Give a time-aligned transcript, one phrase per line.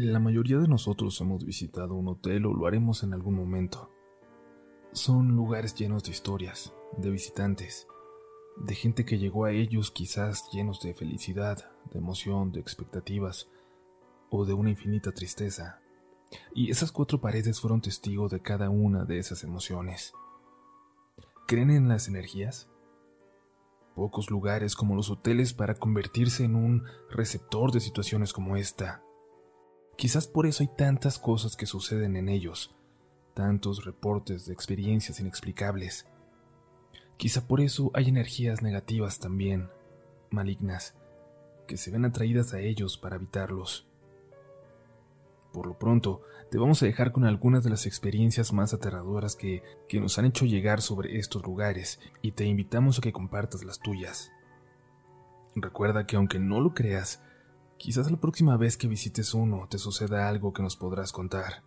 [0.00, 3.90] La mayoría de nosotros hemos visitado un hotel o lo haremos en algún momento.
[4.92, 7.88] Son lugares llenos de historias, de visitantes,
[8.58, 13.48] de gente que llegó a ellos quizás llenos de felicidad, de emoción, de expectativas
[14.30, 15.80] o de una infinita tristeza.
[16.54, 20.12] Y esas cuatro paredes fueron testigos de cada una de esas emociones.
[21.48, 22.70] ¿Creen en las energías?
[23.96, 29.02] Pocos lugares como los hoteles para convertirse en un receptor de situaciones como esta.
[29.98, 32.72] Quizás por eso hay tantas cosas que suceden en ellos,
[33.34, 36.06] tantos reportes de experiencias inexplicables.
[37.16, 39.70] Quizá por eso hay energías negativas también,
[40.30, 40.94] malignas,
[41.66, 43.88] que se ven atraídas a ellos para evitarlos.
[45.52, 49.64] Por lo pronto, te vamos a dejar con algunas de las experiencias más aterradoras que,
[49.88, 53.80] que nos han hecho llegar sobre estos lugares y te invitamos a que compartas las
[53.80, 54.30] tuyas.
[55.56, 57.20] Recuerda que aunque no lo creas,
[57.78, 61.62] Quizás la próxima vez que visites uno te suceda algo que nos podrás contar.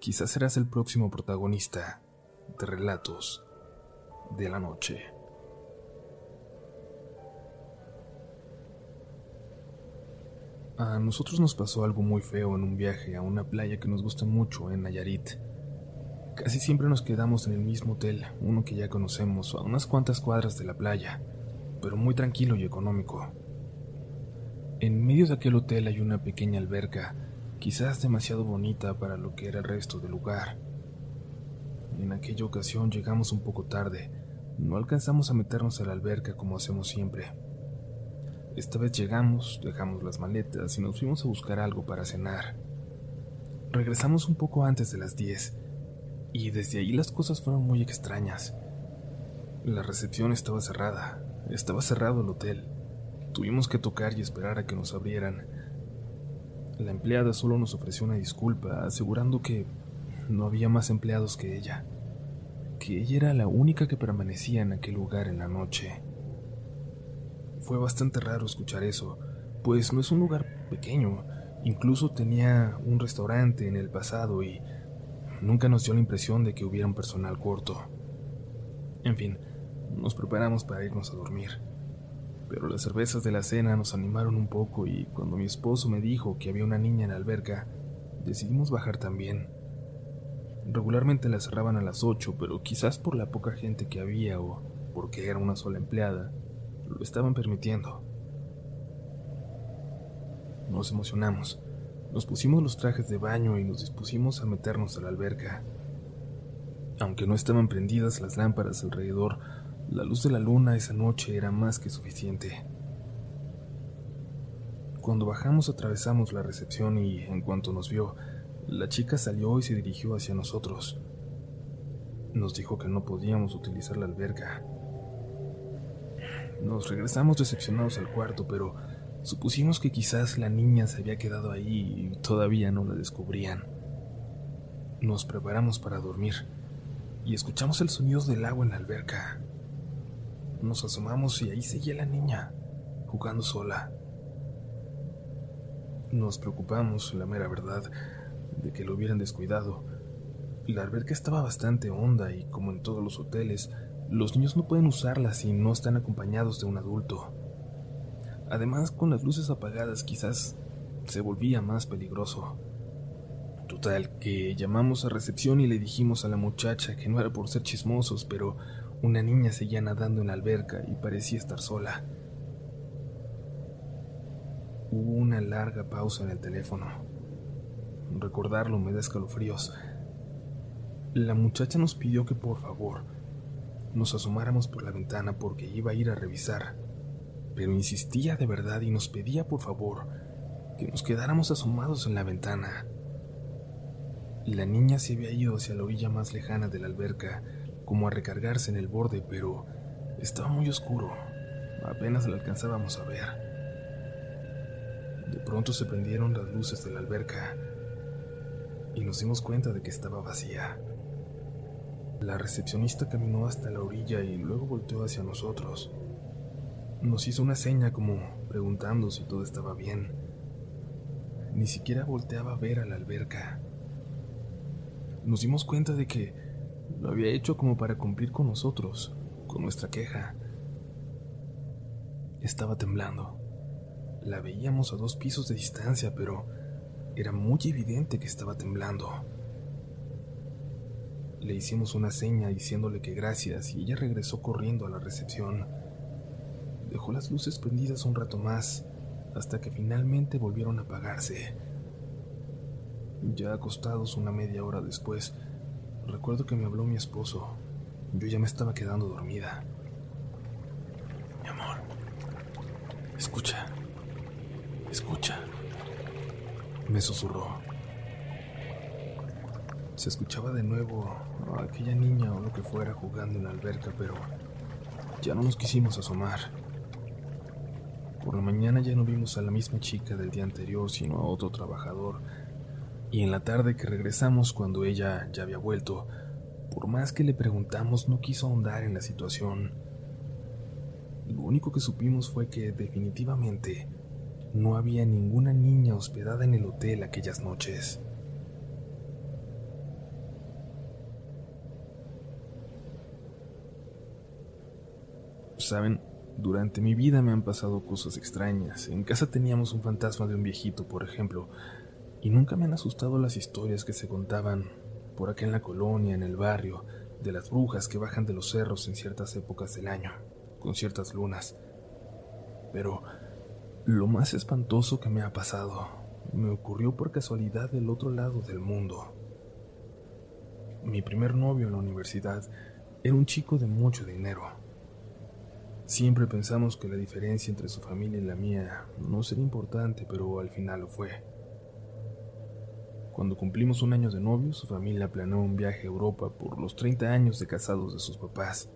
[0.00, 2.02] Quizás serás el próximo protagonista
[2.58, 3.44] de relatos
[4.36, 5.00] de la noche.
[10.76, 14.02] A nosotros nos pasó algo muy feo en un viaje a una playa que nos
[14.02, 15.38] gusta mucho en Nayarit.
[16.34, 20.20] Casi siempre nos quedamos en el mismo hotel, uno que ya conocemos, a unas cuantas
[20.20, 21.22] cuadras de la playa,
[21.80, 23.30] pero muy tranquilo y económico.
[24.82, 27.14] En medio de aquel hotel hay una pequeña alberca,
[27.60, 30.58] quizás demasiado bonita para lo que era el resto del lugar.
[32.00, 34.10] En aquella ocasión llegamos un poco tarde,
[34.58, 37.32] no alcanzamos a meternos a la alberca como hacemos siempre.
[38.56, 42.56] Esta vez llegamos, dejamos las maletas y nos fuimos a buscar algo para cenar.
[43.70, 45.58] Regresamos un poco antes de las 10
[46.32, 48.56] y desde ahí las cosas fueron muy extrañas.
[49.64, 52.71] La recepción estaba cerrada, estaba cerrado el hotel.
[53.32, 55.46] Tuvimos que tocar y esperar a que nos abrieran.
[56.78, 59.66] La empleada solo nos ofreció una disculpa, asegurando que
[60.28, 61.86] no había más empleados que ella,
[62.78, 66.02] que ella era la única que permanecía en aquel lugar en la noche.
[67.60, 69.18] Fue bastante raro escuchar eso,
[69.64, 71.24] pues no es un lugar pequeño,
[71.64, 74.60] incluso tenía un restaurante en el pasado y
[75.40, 77.80] nunca nos dio la impresión de que hubiera un personal corto.
[79.04, 79.38] En fin,
[79.96, 81.71] nos preparamos para irnos a dormir
[82.52, 86.02] pero las cervezas de la cena nos animaron un poco y cuando mi esposo me
[86.02, 87.66] dijo que había una niña en la alberca,
[88.26, 89.48] decidimos bajar también.
[90.70, 94.62] Regularmente la cerraban a las 8, pero quizás por la poca gente que había o
[94.92, 96.30] porque era una sola empleada,
[96.90, 98.02] lo estaban permitiendo.
[100.68, 101.58] Nos emocionamos,
[102.12, 105.64] nos pusimos los trajes de baño y nos dispusimos a meternos a la alberca.
[107.00, 109.38] Aunque no estaban prendidas las lámparas alrededor,
[109.94, 112.64] la luz de la luna esa noche era más que suficiente.
[115.02, 118.16] Cuando bajamos atravesamos la recepción y, en cuanto nos vio,
[118.66, 120.98] la chica salió y se dirigió hacia nosotros.
[122.32, 124.64] Nos dijo que no podíamos utilizar la alberca.
[126.62, 128.76] Nos regresamos decepcionados al cuarto, pero
[129.22, 133.64] supusimos que quizás la niña se había quedado ahí y todavía no la descubrían.
[135.02, 136.34] Nos preparamos para dormir
[137.26, 139.42] y escuchamos el sonido del agua en la alberca.
[140.62, 142.54] Nos asomamos y ahí seguía la niña,
[143.08, 143.92] jugando sola.
[146.12, 147.82] Nos preocupamos, la mera verdad,
[148.62, 149.84] de que lo hubieran descuidado.
[150.68, 153.70] La alberca estaba bastante honda y, como en todos los hoteles,
[154.08, 157.34] los niños no pueden usarla si no están acompañados de un adulto.
[158.48, 160.56] Además, con las luces apagadas quizás
[161.06, 162.56] se volvía más peligroso.
[163.68, 167.48] Total, que llamamos a recepción y le dijimos a la muchacha que no era por
[167.48, 168.58] ser chismosos, pero
[169.02, 172.04] una niña seguía nadando en la alberca y parecía estar sola.
[174.92, 176.86] Hubo una larga pausa en el teléfono.
[178.16, 179.74] Recordarlo me da escalofríos.
[181.14, 183.04] La muchacha nos pidió que por favor
[183.92, 186.76] nos asomáramos por la ventana porque iba a ir a revisar,
[187.56, 190.06] pero insistía de verdad y nos pedía por favor
[190.78, 192.86] que nos quedáramos asomados en la ventana.
[194.46, 197.42] La niña se había ido hacia la orilla más lejana de la alberca
[197.84, 199.66] como a recargarse en el borde, pero
[200.18, 201.12] estaba muy oscuro.
[201.84, 203.24] Apenas la alcanzábamos a ver.
[205.30, 207.56] De pronto se prendieron las luces de la alberca
[208.94, 210.78] y nos dimos cuenta de que estaba vacía.
[212.20, 215.90] La recepcionista caminó hasta la orilla y luego volteó hacia nosotros.
[217.00, 220.12] Nos hizo una seña como preguntando si todo estaba bien.
[221.54, 223.60] Ni siquiera volteaba a ver a la alberca.
[225.24, 226.34] Nos dimos cuenta de que
[227.00, 229.16] lo había hecho como para cumplir con nosotros,
[229.46, 230.34] con nuestra queja.
[232.40, 233.38] Estaba temblando.
[234.22, 236.46] La veíamos a dos pisos de distancia, pero
[237.16, 239.08] era muy evidente que estaba temblando.
[241.40, 245.66] Le hicimos una seña diciéndole que gracias y ella regresó corriendo a la recepción.
[246.88, 248.86] Dejó las luces prendidas un rato más
[249.34, 251.56] hasta que finalmente volvieron a apagarse.
[253.22, 255.34] Ya acostados una media hora después,
[256.06, 257.56] recuerdo que me habló mi esposo.
[258.12, 259.64] Yo ya me estaba quedando dormida.
[261.42, 261.78] Mi amor,
[263.16, 263.66] escucha,
[264.90, 265.40] escucha,
[266.88, 267.60] me susurró.
[269.94, 271.14] Se escuchaba de nuevo
[271.56, 274.14] a aquella niña o lo que fuera jugando en la alberca, pero
[275.22, 276.38] ya no nos quisimos asomar.
[278.24, 281.24] Por la mañana ya no vimos a la misma chica del día anterior, sino a
[281.24, 282.20] otro trabajador.
[283.12, 286.08] Y en la tarde que regresamos, cuando ella ya había vuelto,
[286.72, 289.72] por más que le preguntamos, no quiso ahondar en la situación.
[291.26, 293.86] Lo único que supimos fue que definitivamente
[294.54, 298.00] no había ninguna niña hospedada en el hotel aquellas noches.
[305.58, 306.00] Saben,
[306.38, 308.88] durante mi vida me han pasado cosas extrañas.
[308.88, 311.50] En casa teníamos un fantasma de un viejito, por ejemplo,
[312.22, 314.70] y nunca me han asustado las historias que se contaban
[315.16, 316.84] por acá en la colonia, en el barrio,
[317.20, 320.12] de las brujas que bajan de los cerros en ciertas épocas del año,
[320.60, 321.56] con ciertas lunas.
[322.72, 323.02] Pero
[323.84, 325.88] lo más espantoso que me ha pasado
[326.32, 329.12] me ocurrió por casualidad del otro lado del mundo.
[330.84, 332.48] Mi primer novio en la universidad
[333.02, 334.42] era un chico de mucho dinero.
[335.86, 340.38] Siempre pensamos que la diferencia entre su familia y la mía no sería importante, pero
[340.38, 341.41] al final lo fue.
[343.12, 346.76] Cuando cumplimos un año de novio, su familia planeó un viaje a Europa por los
[346.76, 348.70] 30 años de casados de sus papás.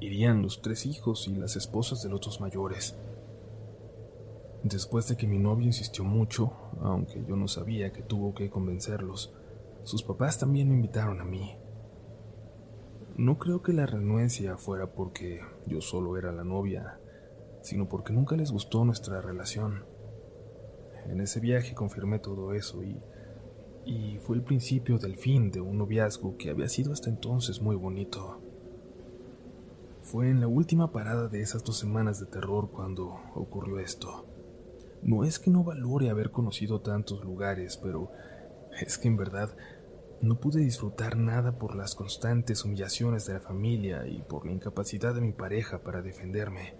[0.00, 2.94] Irían los tres hijos y las esposas de los dos mayores.
[4.64, 6.52] Después de que mi novio insistió mucho,
[6.82, 9.34] aunque yo no sabía que tuvo que convencerlos,
[9.82, 11.56] sus papás también me invitaron a mí.
[13.16, 17.00] No creo que la renuencia fuera porque yo solo era la novia,
[17.62, 19.84] sino porque nunca les gustó nuestra relación.
[21.06, 23.00] En ese viaje confirmé todo eso y
[23.84, 27.76] y fue el principio del fin de un noviazgo que había sido hasta entonces muy
[27.76, 28.40] bonito.
[30.02, 34.26] Fue en la última parada de esas dos semanas de terror cuando ocurrió esto.
[35.02, 38.10] No es que no valore haber conocido tantos lugares, pero
[38.80, 39.54] es que en verdad
[40.20, 45.14] no pude disfrutar nada por las constantes humillaciones de la familia y por la incapacidad
[45.14, 46.74] de mi pareja para defenderme.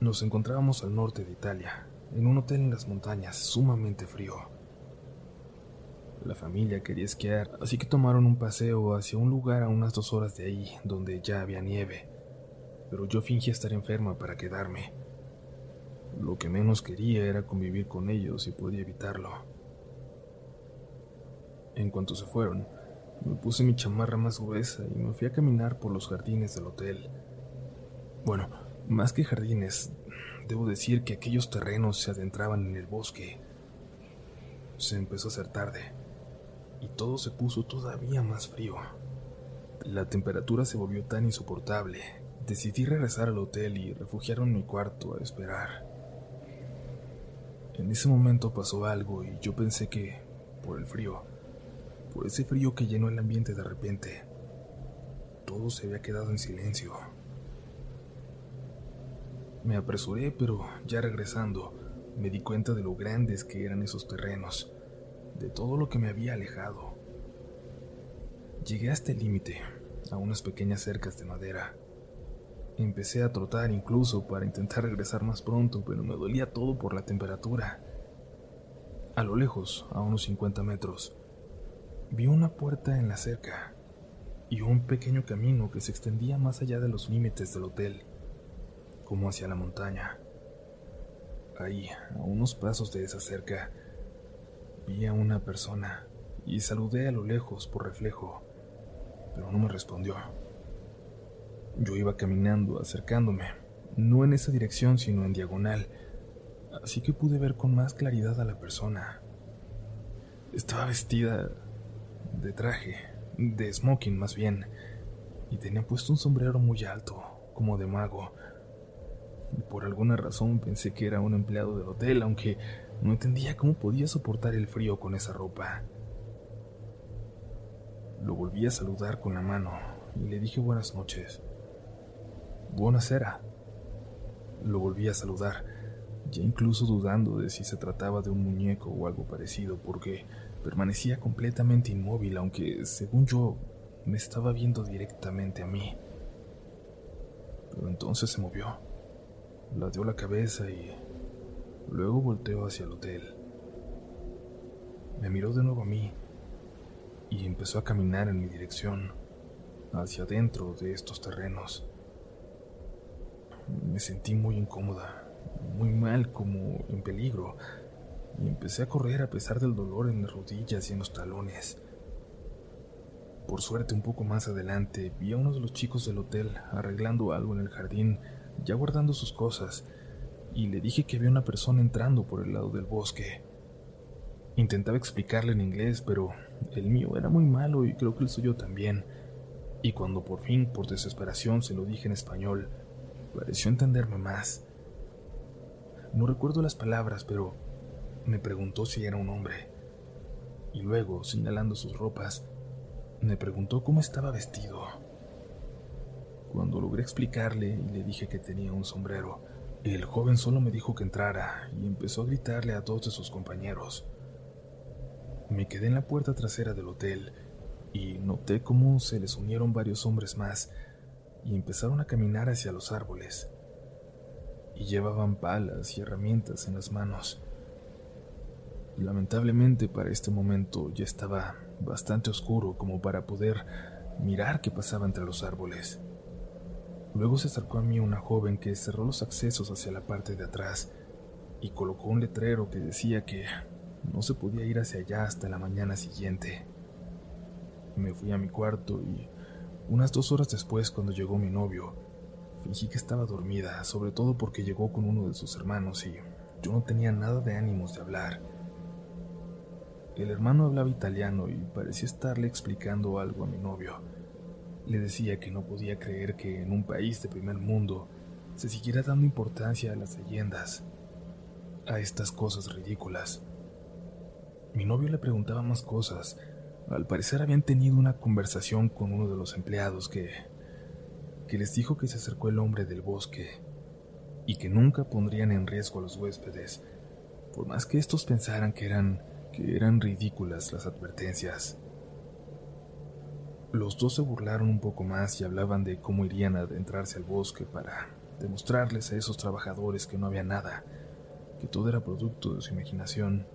[0.00, 4.34] Nos encontrábamos al norte de Italia, en un hotel en las montañas, sumamente frío.
[6.24, 10.12] La familia quería esquiar, así que tomaron un paseo hacia un lugar a unas dos
[10.12, 12.08] horas de ahí, donde ya había nieve.
[12.90, 14.92] Pero yo fingí estar enferma para quedarme.
[16.20, 19.30] Lo que menos quería era convivir con ellos y podía evitarlo.
[21.74, 22.68] En cuanto se fueron,
[23.24, 26.68] me puse mi chamarra más gruesa y me fui a caminar por los jardines del
[26.68, 27.10] hotel.
[28.24, 28.48] Bueno,
[28.88, 29.92] más que jardines,
[30.46, 33.40] debo decir que aquellos terrenos se adentraban en el bosque.
[34.76, 36.01] Se empezó a hacer tarde
[36.82, 38.74] y todo se puso todavía más frío.
[39.84, 42.00] La temperatura se volvió tan insoportable.
[42.46, 45.86] Decidí regresar al hotel y refugiarme en mi cuarto a esperar.
[47.74, 50.20] En ese momento pasó algo y yo pensé que,
[50.64, 51.22] por el frío,
[52.12, 54.24] por ese frío que llenó el ambiente de repente,
[55.46, 56.94] todo se había quedado en silencio.
[59.64, 61.74] Me apresuré, pero ya regresando,
[62.18, 64.72] me di cuenta de lo grandes que eran esos terrenos
[65.42, 66.94] de todo lo que me había alejado.
[68.64, 69.60] Llegué hasta el límite,
[70.12, 71.74] a unas pequeñas cercas de madera.
[72.78, 77.04] Empecé a trotar incluso para intentar regresar más pronto, pero me dolía todo por la
[77.04, 77.84] temperatura.
[79.16, 81.16] A lo lejos, a unos 50 metros,
[82.12, 83.74] vi una puerta en la cerca
[84.48, 88.04] y un pequeño camino que se extendía más allá de los límites del hotel,
[89.04, 90.18] como hacia la montaña.
[91.58, 93.72] Ahí, a unos pasos de esa cerca,
[94.86, 96.06] Vi a una persona
[96.44, 98.42] y saludé a lo lejos por reflejo,
[99.34, 100.16] pero no me respondió.
[101.78, 103.44] Yo iba caminando, acercándome,
[103.96, 105.86] no en esa dirección, sino en diagonal,
[106.82, 109.22] así que pude ver con más claridad a la persona.
[110.52, 111.50] Estaba vestida
[112.34, 112.96] de traje,
[113.38, 114.66] de smoking más bien,
[115.50, 117.22] y tenía puesto un sombrero muy alto,
[117.54, 118.32] como de mago.
[119.56, 122.58] Y por alguna razón pensé que era un empleado del hotel, aunque
[123.02, 125.82] no entendía cómo podía soportar el frío con esa ropa.
[128.22, 129.72] Lo volví a saludar con la mano
[130.14, 131.42] y le dije buenas noches.
[132.70, 133.40] Buonasera.
[134.62, 135.64] Lo volví a saludar,
[136.30, 140.24] ya incluso dudando de si se trataba de un muñeco o algo parecido, porque
[140.62, 143.56] permanecía completamente inmóvil, aunque, según yo,
[144.06, 145.96] me estaba viendo directamente a mí.
[147.74, 148.78] Pero entonces se movió,
[149.76, 150.96] la dio la cabeza y
[151.90, 153.34] luego volteó hacia el hotel.
[155.20, 156.12] Me miró de nuevo a mí
[157.30, 159.12] y empezó a caminar en mi dirección,
[159.92, 161.88] hacia adentro de estos terrenos.
[163.86, 165.30] Me sentí muy incómoda,
[165.76, 167.56] muy mal, como en peligro,
[168.38, 171.80] y empecé a correr a pesar del dolor en las rodillas y en los talones.
[173.46, 177.32] Por suerte, un poco más adelante, vi a uno de los chicos del hotel arreglando
[177.32, 178.20] algo en el jardín,
[178.64, 179.86] ya guardando sus cosas,
[180.54, 183.42] y le dije que había una persona entrando por el lado del bosque.
[184.56, 186.30] Intentaba explicarle en inglés, pero
[186.74, 189.04] el mío era muy malo y creo que el suyo también.
[189.82, 192.68] Y cuando por fin, por desesperación, se lo dije en español,
[193.34, 194.66] pareció entenderme más.
[196.12, 197.54] No recuerdo las palabras, pero
[198.26, 199.68] me preguntó si era un hombre.
[200.74, 202.44] Y luego, señalando sus ropas,
[203.22, 204.82] me preguntó cómo estaba vestido.
[206.52, 209.40] Cuando logré explicarle y le dije que tenía un sombrero,
[209.84, 213.30] el joven solo me dijo que entrara y empezó a gritarle a todos de sus
[213.30, 214.06] compañeros.
[215.50, 217.32] Me quedé en la puerta trasera del hotel
[217.92, 220.70] y noté cómo se les unieron varios hombres más
[221.44, 223.50] y empezaron a caminar hacia los árboles.
[224.76, 227.42] Y llevaban palas y herramientas en las manos.
[228.96, 233.66] Lamentablemente para este momento ya estaba bastante oscuro como para poder
[234.20, 236.00] mirar qué pasaba entre los árboles.
[237.14, 240.44] Luego se acercó a mí una joven que cerró los accesos hacia la parte de
[240.44, 240.92] atrás
[241.60, 243.44] y colocó un letrero que decía que
[244.10, 246.66] no se podía ir hacia allá hasta la mañana siguiente.
[247.96, 249.28] Me fui a mi cuarto y
[249.88, 251.94] unas dos horas después, cuando llegó mi novio,
[252.62, 256.14] fingí que estaba dormida, sobre todo porque llegó con uno de sus hermanos y
[256.62, 258.40] yo no tenía nada de ánimos de hablar.
[260.16, 264.00] El hermano hablaba italiano y parecía estarle explicando algo a mi novio.
[264.86, 268.08] Le decía que no podía creer que en un país de primer mundo
[268.56, 270.84] se siguiera dando importancia a las leyendas,
[271.86, 273.42] a estas cosas ridículas.
[274.74, 276.38] Mi novio le preguntaba más cosas.
[276.88, 280.30] Al parecer habían tenido una conversación con uno de los empleados que
[281.52, 283.60] que les dijo que se acercó el hombre del bosque
[284.46, 286.82] y que nunca pondrían en riesgo a los huéspedes,
[287.54, 289.22] por más que estos pensaran que eran
[289.52, 291.76] que eran ridículas las advertencias.
[293.72, 297.24] Los dos se burlaron un poco más y hablaban de cómo irían a adentrarse al
[297.24, 300.84] bosque para demostrarles a esos trabajadores que no había nada,
[301.58, 303.46] que todo era producto de su imaginación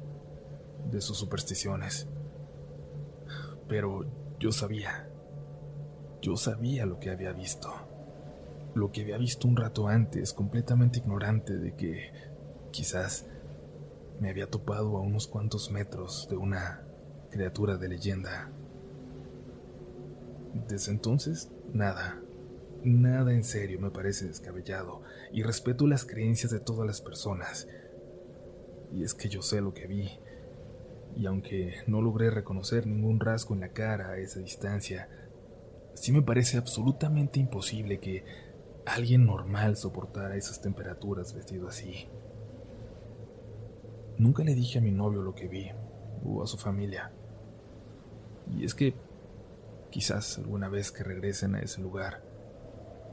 [0.90, 2.08] de sus supersticiones.
[3.68, 4.06] Pero
[4.40, 5.08] yo sabía,
[6.22, 7.72] yo sabía lo que había visto,
[8.74, 12.12] lo que había visto un rato antes, completamente ignorante de que
[12.72, 13.28] quizás
[14.20, 16.88] me había topado a unos cuantos metros de una
[17.30, 18.52] criatura de leyenda.
[20.54, 22.22] Desde entonces, nada,
[22.84, 25.02] nada en serio me parece descabellado
[25.32, 27.68] y respeto las creencias de todas las personas.
[28.94, 30.20] Y es que yo sé lo que vi,
[31.16, 35.10] y aunque no logré reconocer ningún rasgo en la cara a esa distancia,
[35.94, 38.24] sí me parece absolutamente imposible que
[38.86, 42.08] alguien normal soportara esas temperaturas vestido así.
[44.18, 45.70] Nunca le dije a mi novio lo que vi,
[46.24, 47.12] o a su familia.
[48.56, 48.94] Y es que
[49.90, 52.24] quizás alguna vez que regresen a ese lugar,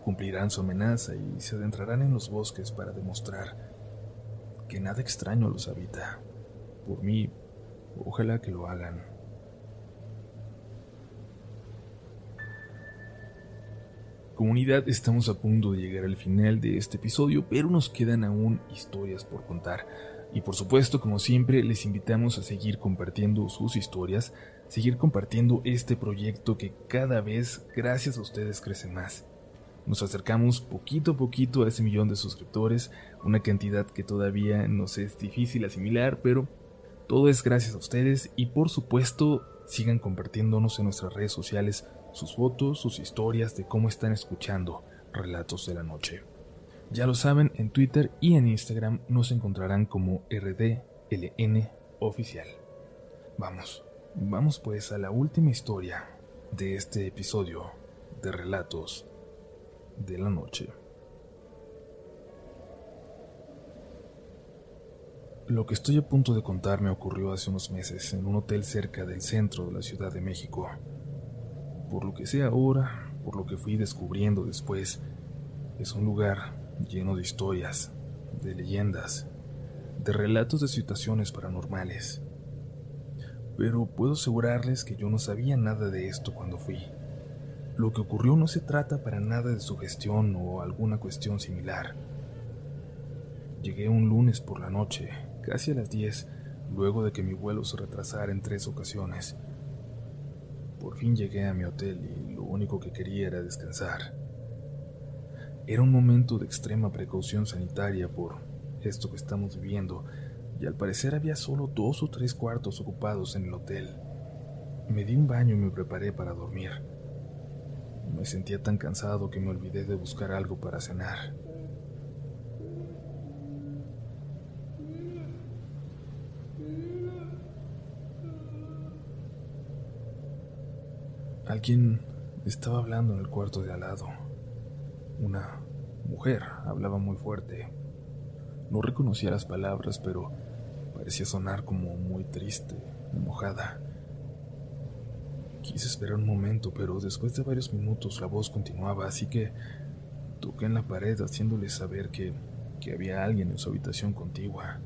[0.04, 3.72] cumplirán su amenaza y se adentrarán en los bosques para demostrar
[4.68, 6.20] que nada extraño los habita.
[6.86, 7.32] Por mí,
[7.98, 9.02] Ojalá que lo hagan.
[14.34, 18.60] Comunidad, estamos a punto de llegar al final de este episodio, pero nos quedan aún
[18.72, 19.86] historias por contar.
[20.32, 24.32] Y por supuesto, como siempre, les invitamos a seguir compartiendo sus historias,
[24.74, 29.24] seguir compartiendo este proyecto que cada vez, gracias a ustedes, crece más.
[29.86, 32.90] Nos acercamos poquito a poquito a ese millón de suscriptores,
[33.22, 36.48] una cantidad que todavía nos es difícil asimilar, pero
[37.06, 42.34] todo es gracias a ustedes y por supuesto sigan compartiéndonos en nuestras redes sociales sus
[42.34, 46.24] fotos, sus historias de cómo están escuchando Relatos de la Noche.
[46.90, 52.48] Ya lo saben, en Twitter y en Instagram nos encontrarán como RDLN Oficial.
[53.38, 56.04] Vamos, vamos pues a la última historia
[56.52, 57.72] de este episodio
[58.22, 59.06] de Relatos
[59.96, 60.68] de la Noche.
[65.46, 68.64] Lo que estoy a punto de contar me ocurrió hace unos meses en un hotel
[68.64, 70.70] cerca del centro de la Ciudad de México.
[71.90, 75.02] Por lo que sé ahora, por lo que fui descubriendo después,
[75.78, 77.92] es un lugar lleno de historias,
[78.42, 79.28] de leyendas
[80.04, 82.22] de relatos de situaciones paranormales.
[83.56, 86.78] Pero puedo asegurarles que yo no sabía nada de esto cuando fui.
[87.76, 91.94] Lo que ocurrió no se trata para nada de sugestión o alguna cuestión similar.
[93.62, 95.10] Llegué un lunes por la noche,
[95.42, 96.28] casi a las 10,
[96.74, 99.36] luego de que mi vuelo se retrasara en tres ocasiones.
[100.80, 104.14] Por fin llegué a mi hotel y lo único que quería era descansar.
[105.66, 108.36] Era un momento de extrema precaución sanitaria por
[108.82, 110.04] esto que estamos viviendo,
[110.60, 113.96] y al parecer había solo dos o tres cuartos ocupados en el hotel.
[114.88, 116.70] Me di un baño y me preparé para dormir.
[118.14, 121.34] Me sentía tan cansado que me olvidé de buscar algo para cenar.
[131.46, 132.00] Alguien
[132.46, 134.06] estaba hablando en el cuarto de al lado.
[135.18, 135.60] Una
[136.06, 137.70] mujer hablaba muy fuerte.
[138.70, 140.32] No reconocía las palabras, pero
[140.94, 142.76] parecía sonar como muy triste,
[143.12, 143.80] enojada.
[145.62, 149.52] Quise esperar un momento, pero después de varios minutos la voz continuaba, así que
[150.40, 152.34] toqué en la pared haciéndole saber que,
[152.80, 154.80] que había alguien en su habitación contigua.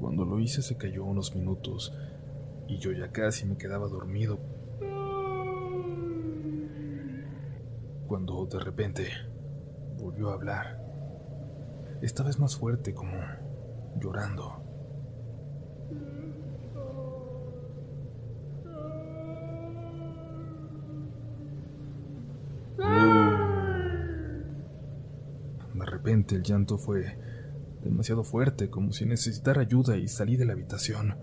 [0.00, 1.92] Cuando lo hice se cayó unos minutos
[2.68, 4.38] y yo ya casi me quedaba dormido.
[8.06, 9.08] Cuando de repente
[9.98, 10.85] volvió a hablar,
[12.02, 13.12] esta vez más fuerte como
[13.98, 14.62] llorando.
[25.74, 27.16] De repente el llanto fue
[27.82, 31.16] demasiado fuerte, como si necesitara ayuda, y salí de la habitación.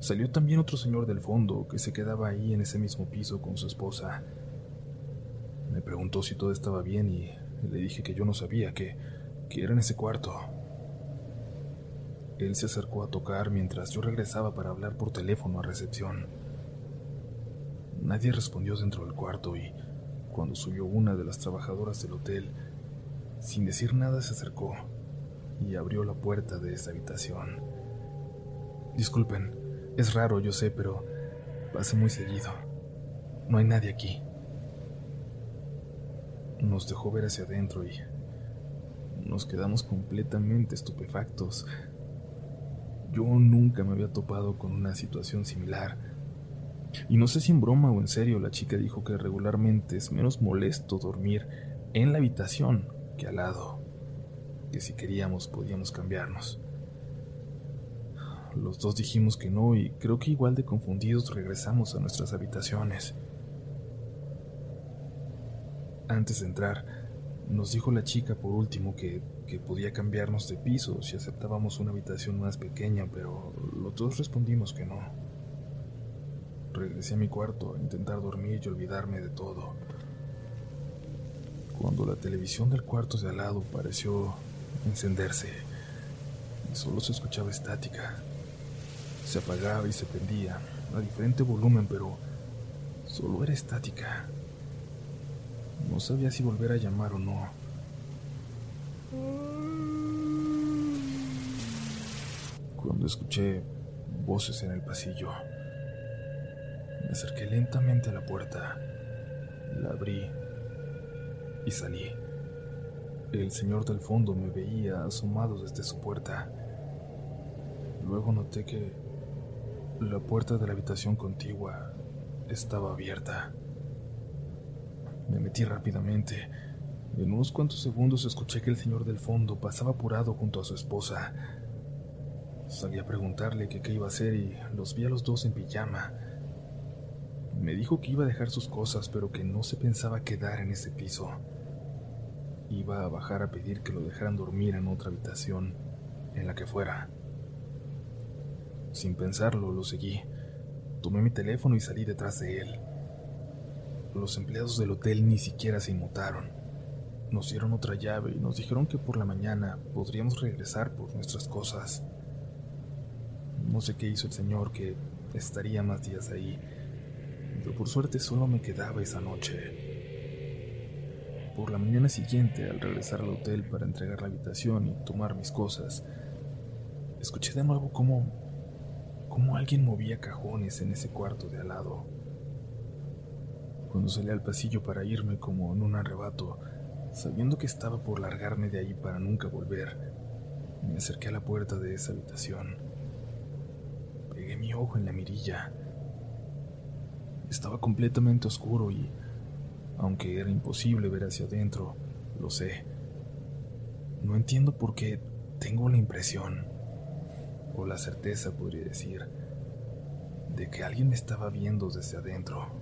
[0.00, 3.56] Salió también otro señor del fondo que se quedaba ahí en ese mismo piso con
[3.56, 4.24] su esposa.
[5.70, 7.30] Me preguntó si todo estaba bien y
[7.70, 8.96] le dije que yo no sabía, que,
[9.52, 10.32] que era en ese cuarto.
[12.38, 16.26] Él se acercó a tocar mientras yo regresaba para hablar por teléfono a recepción.
[18.00, 19.74] Nadie respondió dentro del cuarto y
[20.32, 22.50] cuando subió una de las trabajadoras del hotel,
[23.40, 24.74] sin decir nada se acercó
[25.60, 27.60] y abrió la puerta de esa habitación.
[28.96, 31.04] Disculpen, es raro, yo sé, pero
[31.74, 32.50] pasa muy seguido.
[33.48, 34.22] No hay nadie aquí.
[36.58, 38.00] Nos dejó ver hacia adentro y
[39.26, 41.66] nos quedamos completamente estupefactos.
[43.12, 45.98] Yo nunca me había topado con una situación similar.
[47.08, 50.12] Y no sé si en broma o en serio la chica dijo que regularmente es
[50.12, 51.46] menos molesto dormir
[51.94, 52.88] en la habitación
[53.26, 53.80] al lado,
[54.70, 56.60] que si queríamos podíamos cambiarnos.
[58.54, 63.14] Los dos dijimos que no y creo que igual de confundidos regresamos a nuestras habitaciones.
[66.08, 67.01] Antes de entrar,
[67.52, 71.90] nos dijo la chica por último que, que podía cambiarnos de piso si aceptábamos una
[71.90, 75.00] habitación más pequeña, pero los dos respondimos que no.
[76.72, 79.74] Regresé a mi cuarto a intentar dormir y olvidarme de todo
[81.82, 84.34] cuando la televisión del cuarto de al lado pareció
[84.86, 85.48] encenderse
[86.72, 88.22] y solo se escuchaba estática.
[89.26, 90.60] Se apagaba y se prendía
[90.94, 92.16] a diferente volumen, pero
[93.06, 94.28] solo era estática.
[95.90, 97.48] No sabía si volver a llamar o no.
[102.76, 103.62] Cuando escuché
[104.24, 105.30] voces en el pasillo,
[107.04, 108.76] me acerqué lentamente a la puerta,
[109.80, 110.30] la abrí
[111.66, 112.10] y salí.
[113.32, 116.50] El señor del fondo me veía asomado desde su puerta.
[118.04, 118.92] Luego noté que
[120.00, 121.94] la puerta de la habitación contigua
[122.48, 123.52] estaba abierta.
[125.28, 126.50] Me metí rápidamente.
[127.16, 130.74] En unos cuantos segundos escuché que el señor del fondo pasaba apurado junto a su
[130.74, 131.32] esposa.
[132.68, 136.14] Salí a preguntarle qué iba a hacer y los vi a los dos en pijama.
[137.60, 140.70] Me dijo que iba a dejar sus cosas, pero que no se pensaba quedar en
[140.70, 141.30] ese piso.
[142.70, 145.76] Iba a bajar a pedir que lo dejaran dormir en otra habitación,
[146.34, 147.10] en la que fuera.
[148.92, 150.22] Sin pensarlo, lo seguí.
[151.02, 152.80] Tomé mi teléfono y salí detrás de él.
[154.14, 156.50] Los empleados del hotel ni siquiera se inmutaron.
[157.30, 161.48] Nos dieron otra llave y nos dijeron que por la mañana podríamos regresar por nuestras
[161.48, 162.04] cosas.
[163.66, 164.96] No sé qué hizo el señor que
[165.32, 166.60] estaría más días ahí,
[167.58, 169.92] pero por suerte solo me quedaba esa noche.
[171.56, 175.50] Por la mañana siguiente, al regresar al hotel para entregar la habitación y tomar mis
[175.50, 176.04] cosas,
[177.18, 182.21] escuché de nuevo cómo, cómo alguien movía cajones en ese cuarto de al lado.
[183.92, 186.58] Cuando salí al pasillo para irme como en un arrebato,
[187.12, 190.14] Sabiendo que estaba por largarme de ahí para nunca volver,
[190.82, 192.78] me acerqué a la puerta de esa habitación.
[194.30, 195.74] Pegué mi ojo en la mirilla.
[197.50, 199.12] Estaba completamente oscuro y,
[199.98, 201.96] aunque era imposible ver hacia adentro,
[202.40, 202.86] lo sé.
[204.22, 205.20] No entiendo por qué
[205.60, 206.66] tengo la impresión,
[207.74, 209.28] o la certeza podría decir,
[210.48, 212.81] de que alguien me estaba viendo desde adentro.